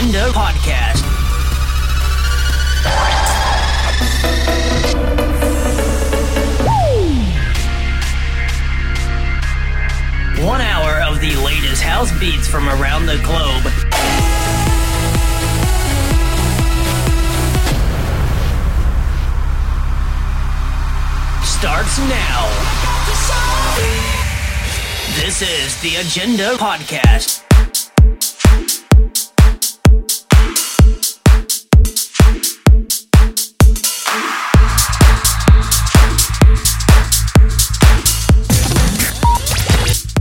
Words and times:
Agenda 0.00 0.30
Podcast. 0.30 1.02
One 10.42 10.62
hour 10.62 11.02
of 11.02 11.20
the 11.20 11.36
latest 11.44 11.82
house 11.82 12.18
beats 12.18 12.48
from 12.48 12.70
around 12.70 13.04
the 13.04 13.18
globe. 13.18 13.64
Starts 21.44 21.98
now. 22.08 22.48
This 25.22 25.42
is 25.42 25.78
the 25.82 25.96
Agenda 25.96 26.56
Podcast. 26.56 27.39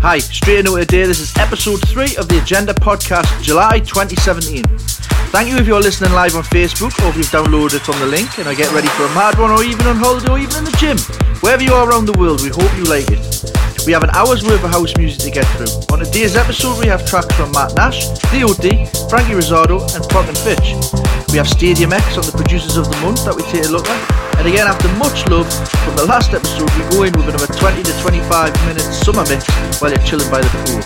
Hi, 0.02 0.18
straight 0.20 0.60
into 0.60 0.80
today. 0.80 1.04
This 1.04 1.20
is 1.20 1.36
episode 1.36 1.86
3 1.90 2.16
of 2.16 2.30
the 2.30 2.40
Agenda 2.42 2.74
Podcast, 2.74 3.28
July 3.44 3.80
2017. 3.80 4.64
Thank 5.28 5.50
you 5.50 5.58
if 5.58 5.68
you're 5.68 5.82
listening 5.82 6.14
live 6.14 6.38
on 6.38 6.44
Facebook 6.44 6.96
or 7.04 7.10
if 7.10 7.18
you've 7.18 7.28
downloaded 7.28 7.84
from 7.84 8.00
the 8.00 8.08
link 8.08 8.40
and 8.40 8.48
are 8.48 8.56
getting 8.56 8.74
ready 8.74 8.88
for 8.96 9.04
a 9.04 9.14
mad 9.14 9.38
one 9.38 9.52
or 9.52 9.62
even 9.62 9.86
on 9.88 9.98
holiday 9.98 10.32
or 10.32 10.40
even 10.40 10.56
in 10.60 10.64
the 10.64 10.72
gym. 10.80 10.98
Wherever 11.44 11.62
you 11.62 11.74
are 11.74 11.90
around 11.90 12.06
the 12.06 12.18
world, 12.18 12.42
we 12.42 12.48
hope 12.48 12.72
you 12.80 12.86
like 12.88 13.12
it. 13.12 13.20
We 13.86 13.92
have 13.92 14.04
an 14.04 14.10
hour's 14.16 14.42
worth 14.42 14.64
of 14.64 14.72
house 14.72 14.96
music 14.96 15.20
to 15.28 15.32
get 15.32 15.46
through. 15.60 15.68
On 15.92 16.00
today's 16.00 16.38
episode, 16.38 16.80
we 16.80 16.88
have 16.88 17.06
tracks 17.06 17.36
from 17.36 17.52
Matt 17.52 17.76
Nash, 17.76 18.08
DOD, 18.32 18.88
Frankie 19.12 19.36
Rosado, 19.36 19.84
and 19.84 20.02
Prok 20.08 20.32
and 20.32 20.40
Fitch. 20.48 20.80
We 21.36 21.38
have 21.44 21.50
Stadium 21.50 21.92
X 21.92 22.16
on 22.16 22.24
the 22.24 22.32
producers 22.32 22.78
of 22.78 22.88
the 22.88 22.96
month 23.04 23.26
that 23.26 23.36
we 23.36 23.44
take 23.52 23.66
a 23.66 23.70
look 23.70 23.90
at. 23.90 24.29
And 24.40 24.48
again, 24.48 24.68
after 24.68 24.88
much 24.96 25.28
love 25.28 25.52
from 25.84 25.98
the 25.98 26.06
last 26.06 26.32
episode, 26.32 26.72
we 26.80 26.88
go 26.96 27.04
in 27.04 27.12
with 27.12 27.28
another 27.28 27.52
20 27.60 27.84
to 27.84 27.92
25 28.00 28.56
minute 28.66 28.88
summer 28.88 29.28
mix 29.28 29.44
while 29.82 29.92
you're 29.92 30.00
chilling 30.08 30.32
by 30.32 30.40
the 30.40 30.48
pool. 30.64 30.80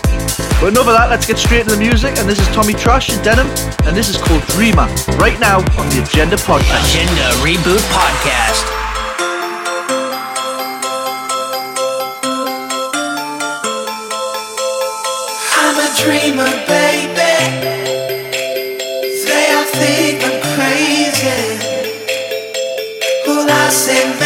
But 0.58 0.74
enough 0.74 0.90
of 0.90 0.98
that, 0.98 1.06
let's 1.08 1.24
get 1.24 1.38
straight 1.38 1.60
into 1.60 1.74
the 1.74 1.78
music. 1.78 2.18
And 2.18 2.28
this 2.28 2.40
is 2.40 2.48
Tommy 2.48 2.74
Trash 2.74 3.14
in 3.14 3.22
Denim, 3.22 3.46
and 3.86 3.94
this 3.96 4.10
is 4.10 4.18
called 4.18 4.42
Dreamer, 4.58 4.90
right 5.22 5.38
now 5.38 5.62
on 5.78 5.86
the 5.94 6.02
Agenda 6.02 6.34
Podcast. 6.34 6.82
Agenda 6.82 7.30
Reboot 7.46 7.78
Podcast. 7.94 8.66
I'm 15.62 15.78
a 15.78 15.88
dreamer, 16.02 16.50
I 23.64 23.70
say 23.70 24.23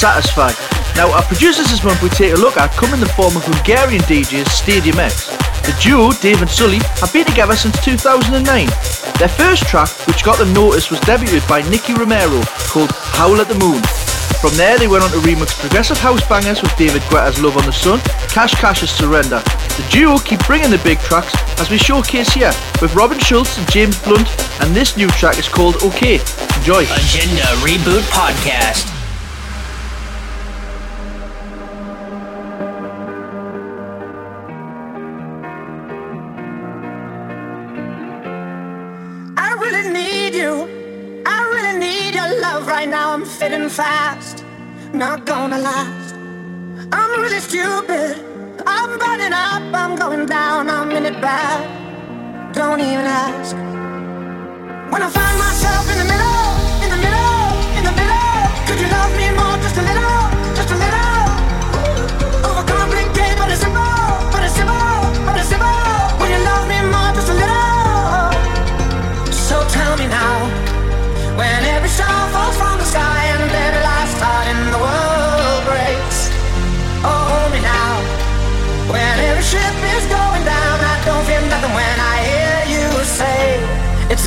Satisfied. 0.00 0.56
Now, 0.96 1.12
our 1.12 1.20
producers 1.28 1.68
this 1.68 1.84
month 1.84 2.02
we 2.02 2.08
take 2.08 2.32
a 2.32 2.40
look 2.40 2.56
at 2.56 2.72
come 2.72 2.94
in 2.94 3.00
the 3.00 3.12
form 3.12 3.36
of 3.36 3.44
Hungarian 3.44 4.00
DJs 4.08 4.48
Stadium 4.48 4.98
X. 4.98 5.28
The 5.68 5.76
duo, 5.76 6.12
Dave 6.24 6.40
and 6.40 6.48
Sully, 6.48 6.80
have 7.04 7.12
been 7.12 7.26
together 7.26 7.54
since 7.54 7.76
2009. 7.84 8.40
Their 9.20 9.28
first 9.28 9.68
track, 9.68 9.90
which 10.08 10.24
got 10.24 10.38
them 10.38 10.54
noticed, 10.54 10.90
was 10.90 11.00
debuted 11.00 11.46
by 11.46 11.60
Nicky 11.68 11.92
Romero 11.92 12.40
called 12.72 12.88
Howl 13.12 13.44
at 13.44 13.48
the 13.48 13.60
Moon. 13.60 13.82
From 14.40 14.56
there, 14.56 14.78
they 14.78 14.88
went 14.88 15.04
on 15.04 15.10
to 15.10 15.20
remix 15.20 15.52
progressive 15.60 15.98
house 15.98 16.26
bangers 16.26 16.62
with 16.62 16.74
David 16.78 17.02
Guetta's 17.12 17.42
Love 17.42 17.58
on 17.58 17.66
the 17.66 17.72
Sun, 17.72 18.00
Cash 18.32 18.54
Cash's 18.54 18.88
Surrender. 18.88 19.44
The 19.76 19.86
duo 19.92 20.16
keep 20.16 20.40
bringing 20.46 20.70
the 20.70 20.80
big 20.80 20.98
tracks 21.00 21.36
as 21.60 21.68
we 21.68 21.76
showcase 21.76 22.32
here 22.32 22.56
with 22.80 22.94
Robin 22.94 23.18
Schulz 23.18 23.58
and 23.58 23.70
James 23.70 24.00
Blunt, 24.00 24.32
and 24.64 24.74
this 24.74 24.96
new 24.96 25.08
track 25.20 25.36
is 25.38 25.46
called 25.46 25.76
OK. 25.84 26.24
Enjoy. 26.56 26.88
Agenda 26.88 27.44
Reboot 27.60 28.00
Podcast. 28.08 28.99
Fast, 43.70 44.44
not 44.92 45.24
gonna 45.24 45.58
last. 45.58 46.14
I'm 46.92 47.20
really 47.20 47.38
stupid. 47.38 48.18
I'm 48.66 48.98
burning 48.98 49.32
up, 49.32 49.62
I'm 49.72 49.94
going 49.96 50.26
down, 50.26 50.68
I'm 50.68 50.90
in 50.90 51.06
it 51.06 51.20
bad. 51.20 51.60
Don't 52.52 52.80
even 52.80 53.06
ask. 53.06 53.54
When 54.92 55.02
I 55.02 55.08
find 55.08 55.38
myself 55.38 55.84
in 55.92 55.98
the 55.98 56.08
middle, 56.12 56.46
in 56.84 56.90
the 56.90 57.00
middle, 57.06 57.38
in 57.78 57.84
the 57.84 57.94
middle, 58.00 58.42
could 58.66 58.80
you 58.80 58.88
love 58.88 59.12
me 59.16 59.30
more, 59.38 59.56
just 59.62 59.76
a 59.76 59.82
little, 59.82 60.54
just 60.56 60.70
a 60.72 60.76
little? 60.76 60.99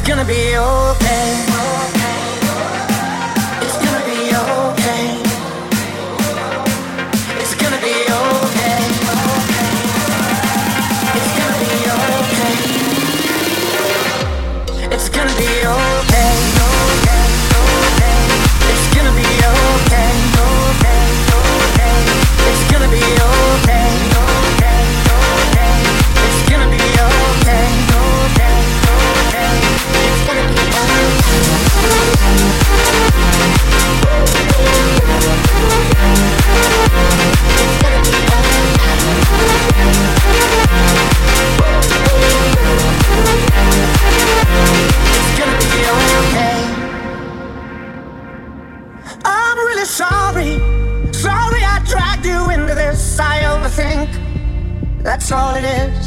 Gonna 0.04 0.26
be 0.26 0.58
okay. 0.58 1.53
That's 55.24 55.32
all 55.32 55.56
it 55.56 55.64
is. 55.64 56.03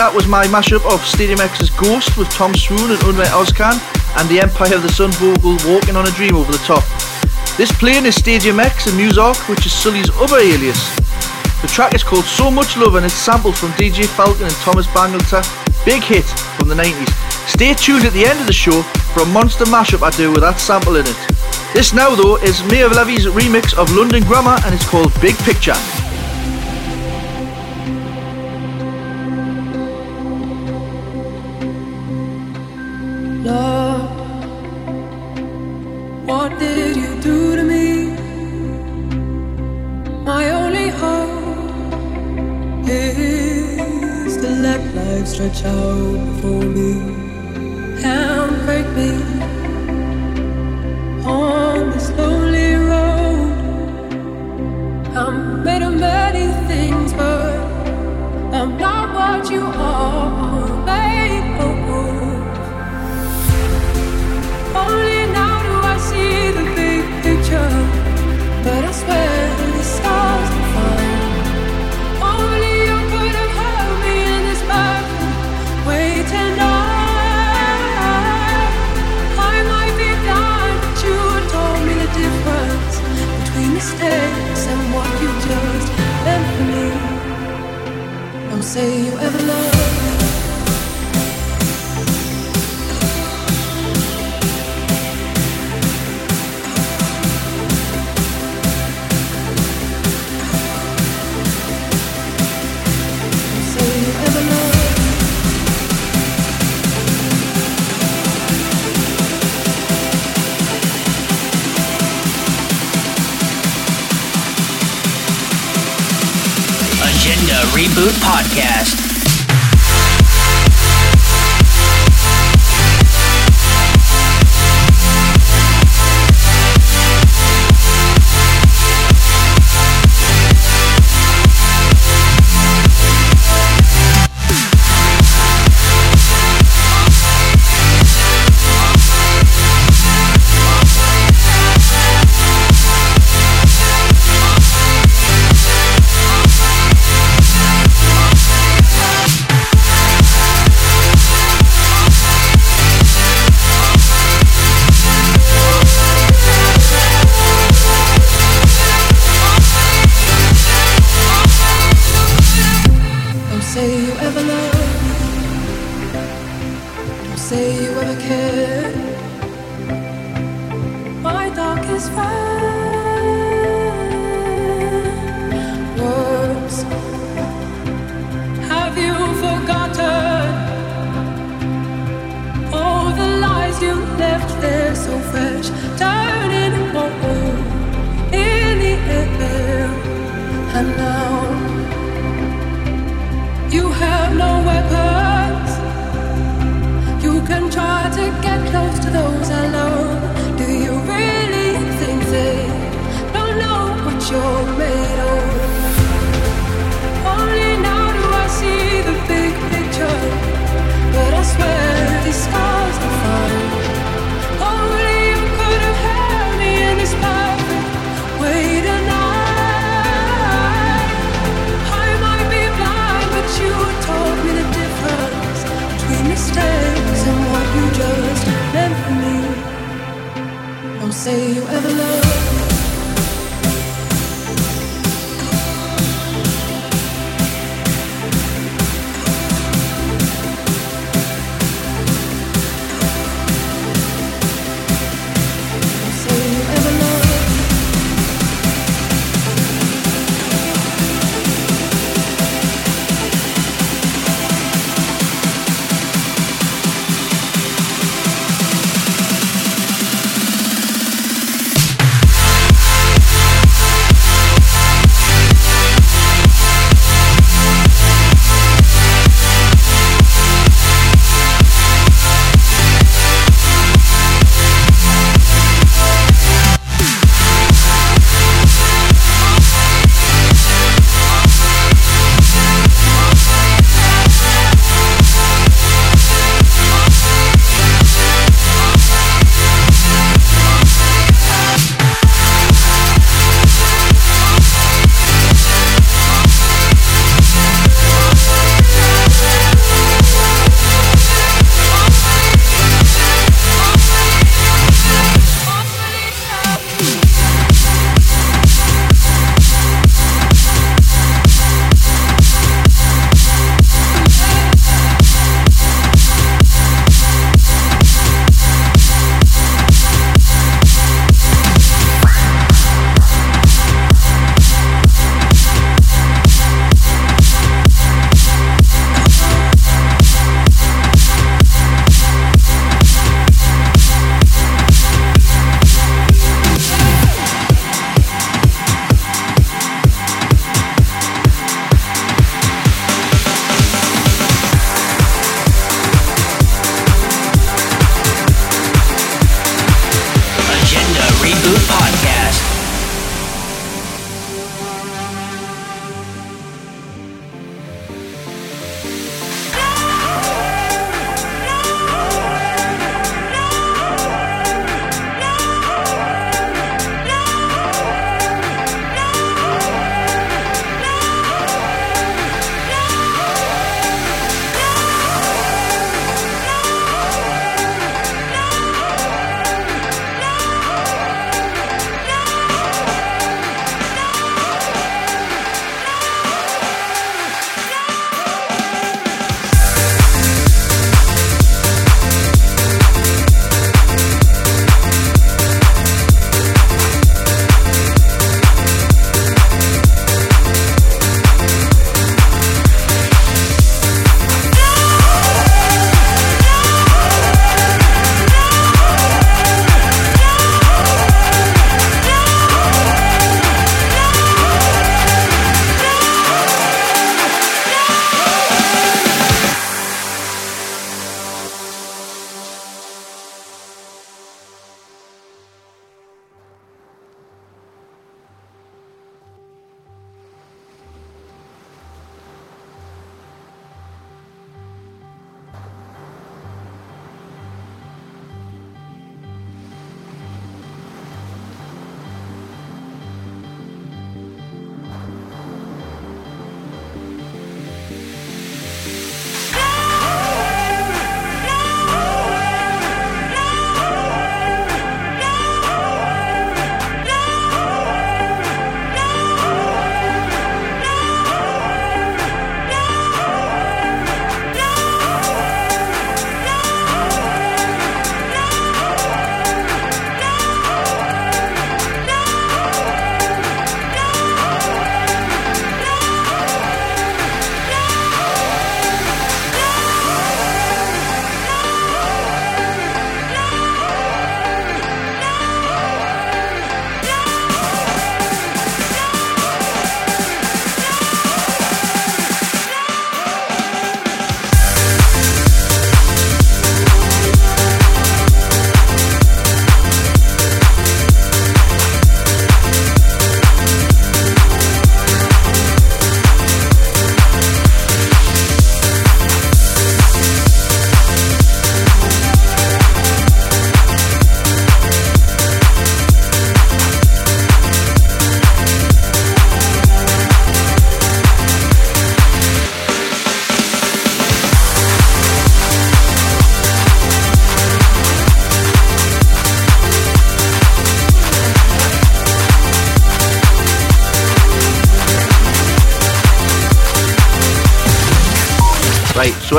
That 0.00 0.16
was 0.16 0.24
my 0.26 0.48
mashup 0.48 0.80
of 0.88 1.04
Stadium 1.04 1.44
X's 1.44 1.68
Ghost 1.76 2.16
with 2.16 2.24
Tom 2.32 2.56
Swoon 2.56 2.88
and 2.88 2.96
Ummet 3.04 3.28
Ozcan, 3.36 3.76
and 4.16 4.24
the 4.32 4.40
Empire 4.40 4.80
of 4.80 4.80
the 4.80 4.88
Sun 4.88 5.12
vocal 5.20 5.60
Walking 5.68 5.92
on 5.92 6.08
a 6.08 6.12
Dream 6.16 6.40
over 6.40 6.48
the 6.48 6.64
top. 6.64 6.80
This 7.60 7.68
playing 7.76 8.08
is 8.08 8.16
Stadium 8.16 8.64
X 8.64 8.88
and 8.88 8.96
Musark, 8.96 9.36
which 9.44 9.68
is 9.68 9.76
Sully's 9.76 10.08
other 10.16 10.40
alias. 10.40 10.80
The 11.60 11.68
track 11.68 11.92
is 11.92 12.00
called 12.00 12.24
So 12.24 12.50
Much 12.50 12.80
Love 12.80 12.96
and 12.96 13.04
it's 13.04 13.12
sampled 13.12 13.60
from 13.60 13.76
DJ 13.76 14.08
Falcon 14.08 14.48
and 14.48 14.56
Thomas 14.64 14.88
Bangalter, 14.88 15.44
big 15.84 16.00
hit 16.00 16.24
from 16.56 16.72
the 16.72 16.80
90s. 16.80 17.12
Stay 17.44 17.76
tuned 17.76 18.08
at 18.08 18.16
the 18.16 18.24
end 18.24 18.40
of 18.40 18.48
the 18.48 18.56
show 18.56 18.80
for 19.12 19.20
a 19.20 19.28
monster 19.36 19.68
mashup 19.68 20.00
I 20.00 20.16
do 20.16 20.32
with 20.32 20.40
that 20.40 20.56
sample 20.64 20.96
in 20.96 21.04
it. 21.04 21.20
This 21.76 21.92
now 21.92 22.16
though 22.16 22.40
is 22.40 22.64
Maor 22.72 22.88
Levy's 22.88 23.28
remix 23.28 23.76
of 23.76 23.92
London 23.92 24.24
Grammar 24.24 24.64
and 24.64 24.74
it's 24.74 24.88
called 24.88 25.12
Big 25.20 25.36
Picture. 25.44 25.76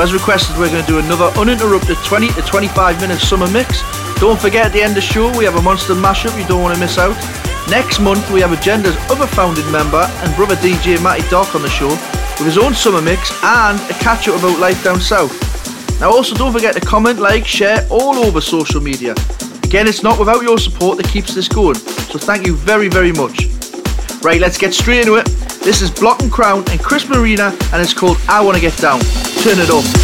As 0.02 0.12
requested, 0.12 0.58
we're 0.58 0.68
going 0.68 0.84
to 0.84 0.90
do 0.90 0.98
another 0.98 1.26
uninterrupted 1.38 1.96
20 1.98 2.30
to 2.30 2.42
25 2.42 3.00
minute 3.00 3.20
summer 3.20 3.48
mix. 3.52 3.82
Don't 4.18 4.40
forget 4.40 4.66
at 4.66 4.72
the 4.72 4.82
end 4.82 4.90
of 4.90 4.94
the 4.96 5.00
show, 5.00 5.30
we 5.38 5.44
have 5.44 5.54
a 5.54 5.62
monster 5.62 5.94
mashup 5.94 6.36
you 6.36 6.44
don't 6.48 6.60
want 6.60 6.74
to 6.74 6.80
miss 6.80 6.98
out. 6.98 7.14
Next 7.70 8.00
month, 8.00 8.28
we 8.32 8.40
have 8.40 8.50
Agenda's 8.52 8.96
other 9.08 9.28
founding 9.28 9.70
member 9.70 10.02
and 10.02 10.34
brother 10.34 10.56
DJ 10.56 11.00
Matty 11.00 11.22
Doc 11.30 11.54
on 11.54 11.62
the 11.62 11.70
show 11.70 11.88
with 11.88 12.46
his 12.46 12.58
own 12.58 12.74
summer 12.74 13.00
mix 13.00 13.30
and 13.44 13.78
a 13.90 13.94
catch 13.94 14.26
up 14.26 14.40
about 14.40 14.58
life 14.58 14.82
down 14.82 15.00
south. 15.00 15.30
Now, 16.00 16.10
also 16.10 16.34
don't 16.34 16.52
forget 16.52 16.74
to 16.74 16.80
comment, 16.80 17.20
like, 17.20 17.46
share 17.46 17.86
all 17.88 18.16
over 18.16 18.40
social 18.40 18.80
media. 18.80 19.14
Again, 19.62 19.86
it's 19.86 20.02
not 20.02 20.18
without 20.18 20.42
your 20.42 20.58
support 20.58 20.96
that 20.96 21.06
keeps 21.06 21.32
this 21.32 21.46
going, 21.46 21.76
so 21.76 22.18
thank 22.18 22.44
you 22.44 22.56
very, 22.56 22.88
very 22.88 23.12
much. 23.12 23.46
Right, 24.20 24.40
let's 24.40 24.58
get 24.58 24.74
straight 24.74 25.02
into 25.02 25.14
it. 25.14 25.26
This 25.62 25.80
is 25.80 25.92
Block 25.92 26.22
and 26.22 26.32
Crown 26.32 26.64
and 26.70 26.80
Chris 26.80 27.08
Marina, 27.08 27.56
and 27.72 27.80
it's 27.80 27.94
called 27.94 28.16
I 28.28 28.40
Wanna 28.44 28.58
Get 28.58 28.76
Down. 28.78 29.00
Turn 29.42 30.01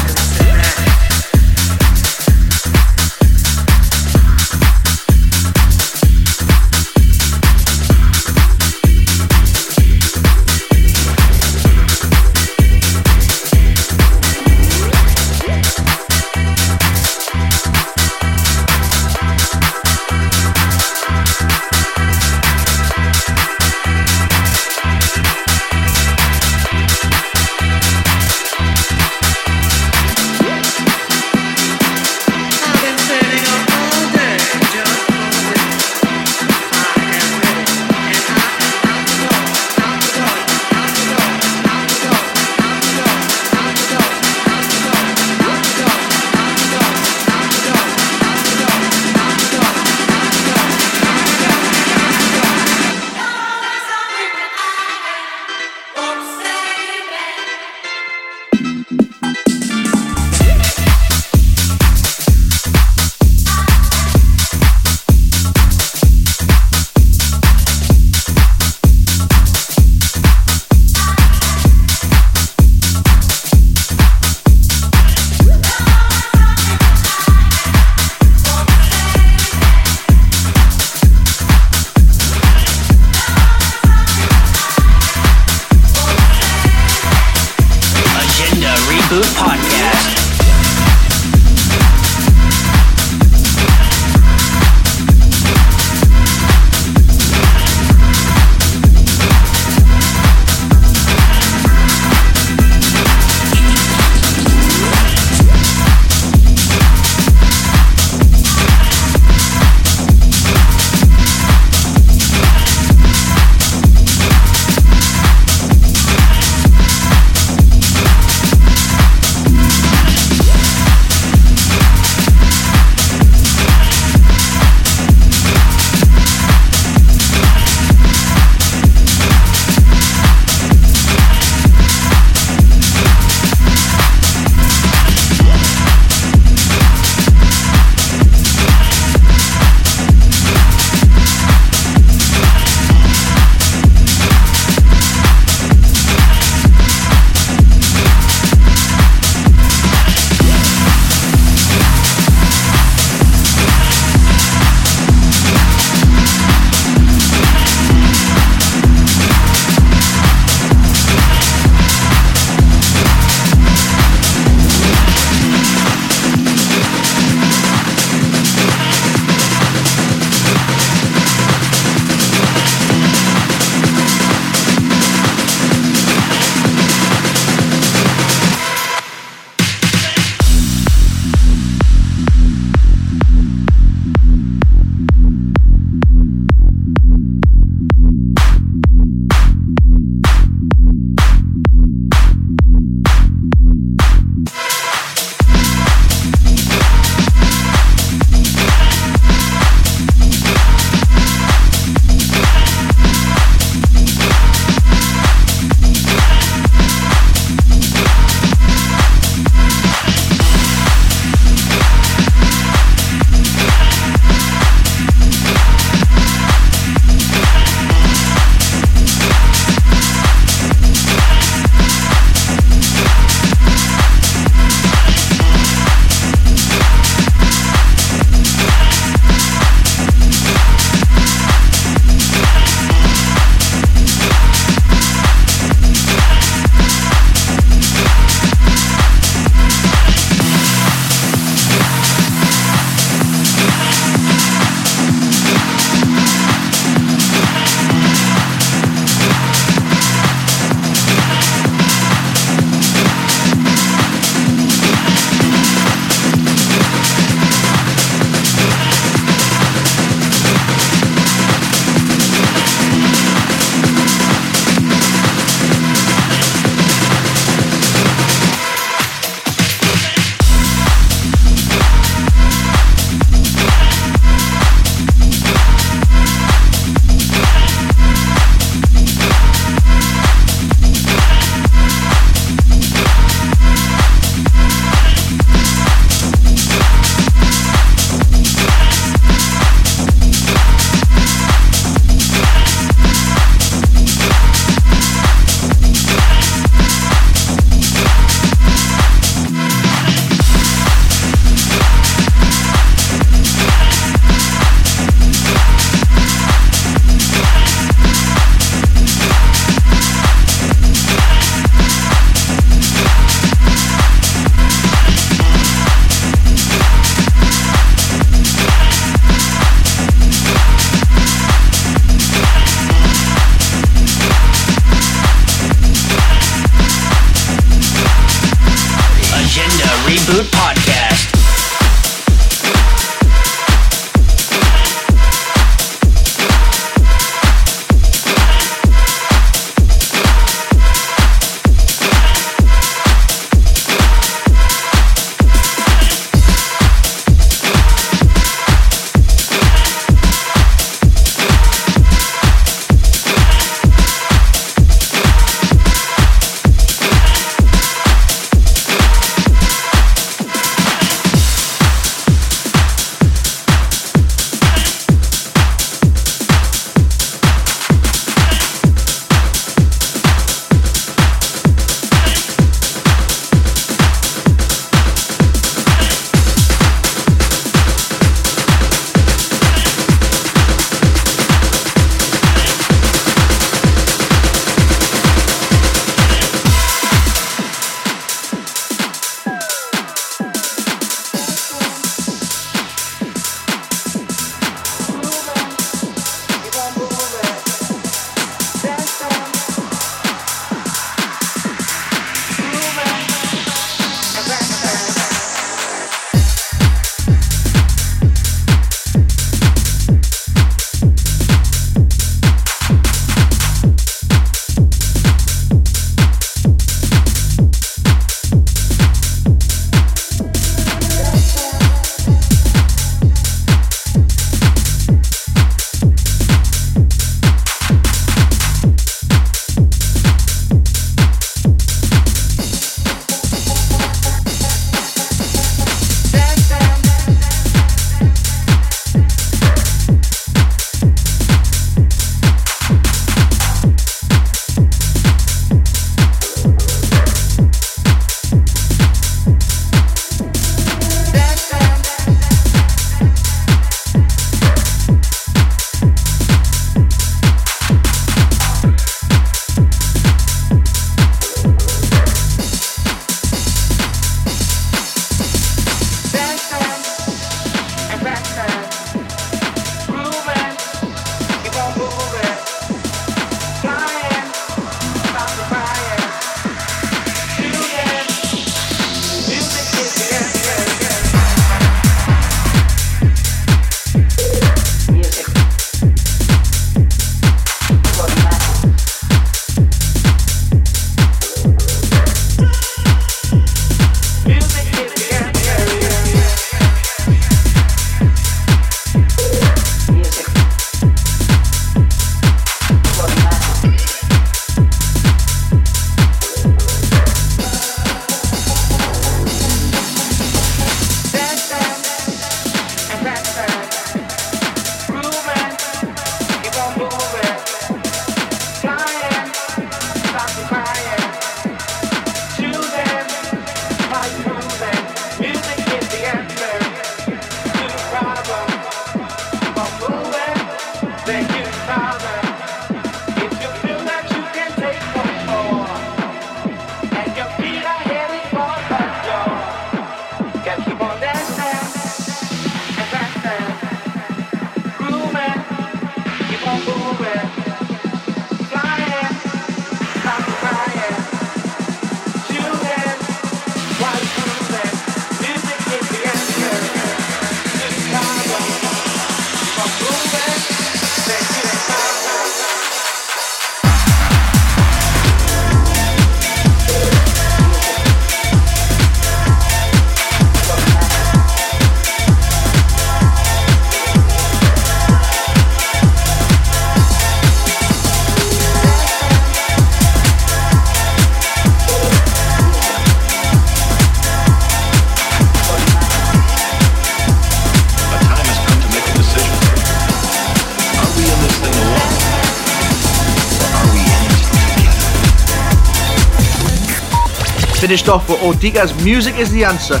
Finished 597.86 598.08
off 598.08 598.28
with 598.28 598.40
Odika's 598.40 598.92
Music 599.04 599.36
is 599.36 599.52
the 599.52 599.62
Answer. 599.62 600.00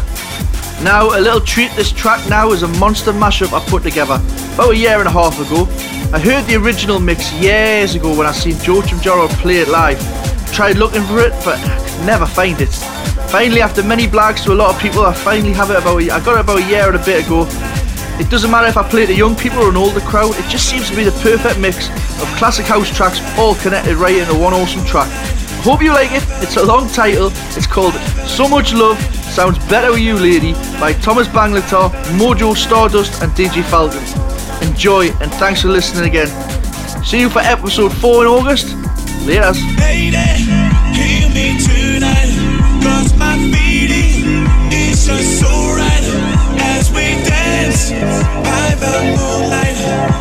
Now, 0.82 1.16
a 1.16 1.20
little 1.20 1.40
treat, 1.40 1.70
this 1.76 1.92
track 1.92 2.28
now 2.28 2.50
is 2.50 2.64
a 2.64 2.68
monster 2.80 3.12
mashup 3.12 3.52
I 3.52 3.64
put 3.64 3.84
together 3.84 4.20
about 4.54 4.72
a 4.72 4.76
year 4.76 4.98
and 4.98 5.06
a 5.06 5.10
half 5.12 5.38
ago. 5.38 5.68
I 6.12 6.18
heard 6.18 6.46
the 6.46 6.56
original 6.56 6.98
mix 6.98 7.32
years 7.34 7.94
ago 7.94 8.12
when 8.18 8.26
I 8.26 8.32
seen 8.32 8.56
Joachim 8.56 8.98
Jarrell 8.98 9.28
play 9.40 9.58
it 9.58 9.68
live. 9.68 10.00
Tried 10.52 10.78
looking 10.78 11.04
for 11.04 11.20
it, 11.20 11.32
but 11.44 11.60
never 12.04 12.26
find 12.26 12.60
it. 12.60 12.74
Finally, 13.30 13.60
after 13.60 13.84
many 13.84 14.08
blags 14.08 14.42
to 14.46 14.52
a 14.52 14.58
lot 14.58 14.74
of 14.74 14.82
people, 14.82 15.02
I 15.02 15.14
finally 15.14 15.52
have 15.52 15.70
it 15.70 15.78
about 15.78 16.02
a, 16.02 16.10
I 16.10 16.18
got 16.24 16.38
it 16.38 16.40
about 16.40 16.58
a 16.58 16.66
year 16.66 16.88
and 16.88 16.96
a 16.96 17.04
bit 17.04 17.24
ago. 17.24 17.46
It 18.18 18.28
doesn't 18.28 18.50
matter 18.50 18.66
if 18.66 18.76
I 18.76 18.82
play 18.82 19.06
to 19.06 19.14
young 19.14 19.36
people 19.36 19.60
or 19.60 19.70
an 19.70 19.76
older 19.76 20.00
crowd, 20.00 20.34
it 20.34 20.50
just 20.50 20.68
seems 20.68 20.90
to 20.90 20.96
be 20.96 21.04
the 21.04 21.16
perfect 21.22 21.60
mix 21.60 21.88
of 22.20 22.26
classic 22.36 22.66
house 22.66 22.90
tracks 22.90 23.20
all 23.38 23.54
connected 23.54 23.94
right 23.94 24.16
into 24.16 24.34
one 24.34 24.54
awesome 24.54 24.84
track. 24.84 25.06
Hope 25.66 25.82
you 25.82 25.92
like 25.92 26.12
it. 26.12 26.22
It's 26.44 26.56
a 26.56 26.64
long 26.64 26.88
title. 26.88 27.32
It's 27.56 27.66
called 27.66 27.92
So 28.24 28.46
Much 28.46 28.72
Love 28.72 28.96
Sounds 29.34 29.58
Better 29.68 29.90
With 29.90 29.98
You 29.98 30.14
Lady 30.16 30.52
by 30.78 30.92
Thomas 30.92 31.26
Bangalter, 31.26 31.90
Modjo 32.16 32.54
Stardust 32.56 33.20
and 33.20 33.32
DJ 33.32 33.64
Falcon. 33.64 33.98
Enjoy 34.62 35.08
and 35.20 35.28
thanks 35.34 35.62
for 35.62 35.68
listening 35.68 36.08
again. 36.08 36.28
See 37.04 37.18
you 37.18 37.28
for 37.28 37.40
episode 37.40 37.92
4 37.92 38.22
in 38.22 38.28
August. 38.28 38.76
Later. 39.26 39.52
Lady. 39.82 40.14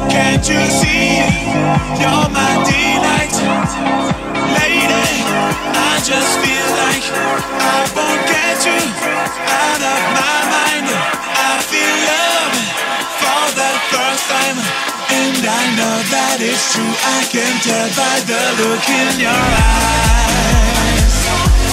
Can't 0.10 0.50
you 0.50 0.66
see? 0.74 1.22
You're 2.02 2.30
my 2.34 2.66
delight. 2.66 4.15
Just 6.06 6.38
feel 6.38 6.70
like 6.86 7.02
I 7.02 7.82
won't 7.98 8.22
get 8.30 8.62
you 8.62 8.78
out 8.78 9.82
of 9.82 10.02
my 10.14 10.38
mind. 10.54 10.86
I 10.86 11.58
feel 11.66 11.98
love 12.06 12.54
for 13.18 13.46
the 13.58 13.74
first 13.90 14.30
time. 14.30 14.54
And 15.10 15.42
I 15.42 15.64
know 15.74 15.98
that 16.14 16.46
it's 16.46 16.78
true. 16.78 16.86
I 16.86 17.26
can 17.34 17.50
tell 17.66 17.90
by 17.98 18.22
the 18.22 18.38
look 18.62 18.86
in 18.86 19.18
your 19.18 19.34
eyes. 19.34 21.65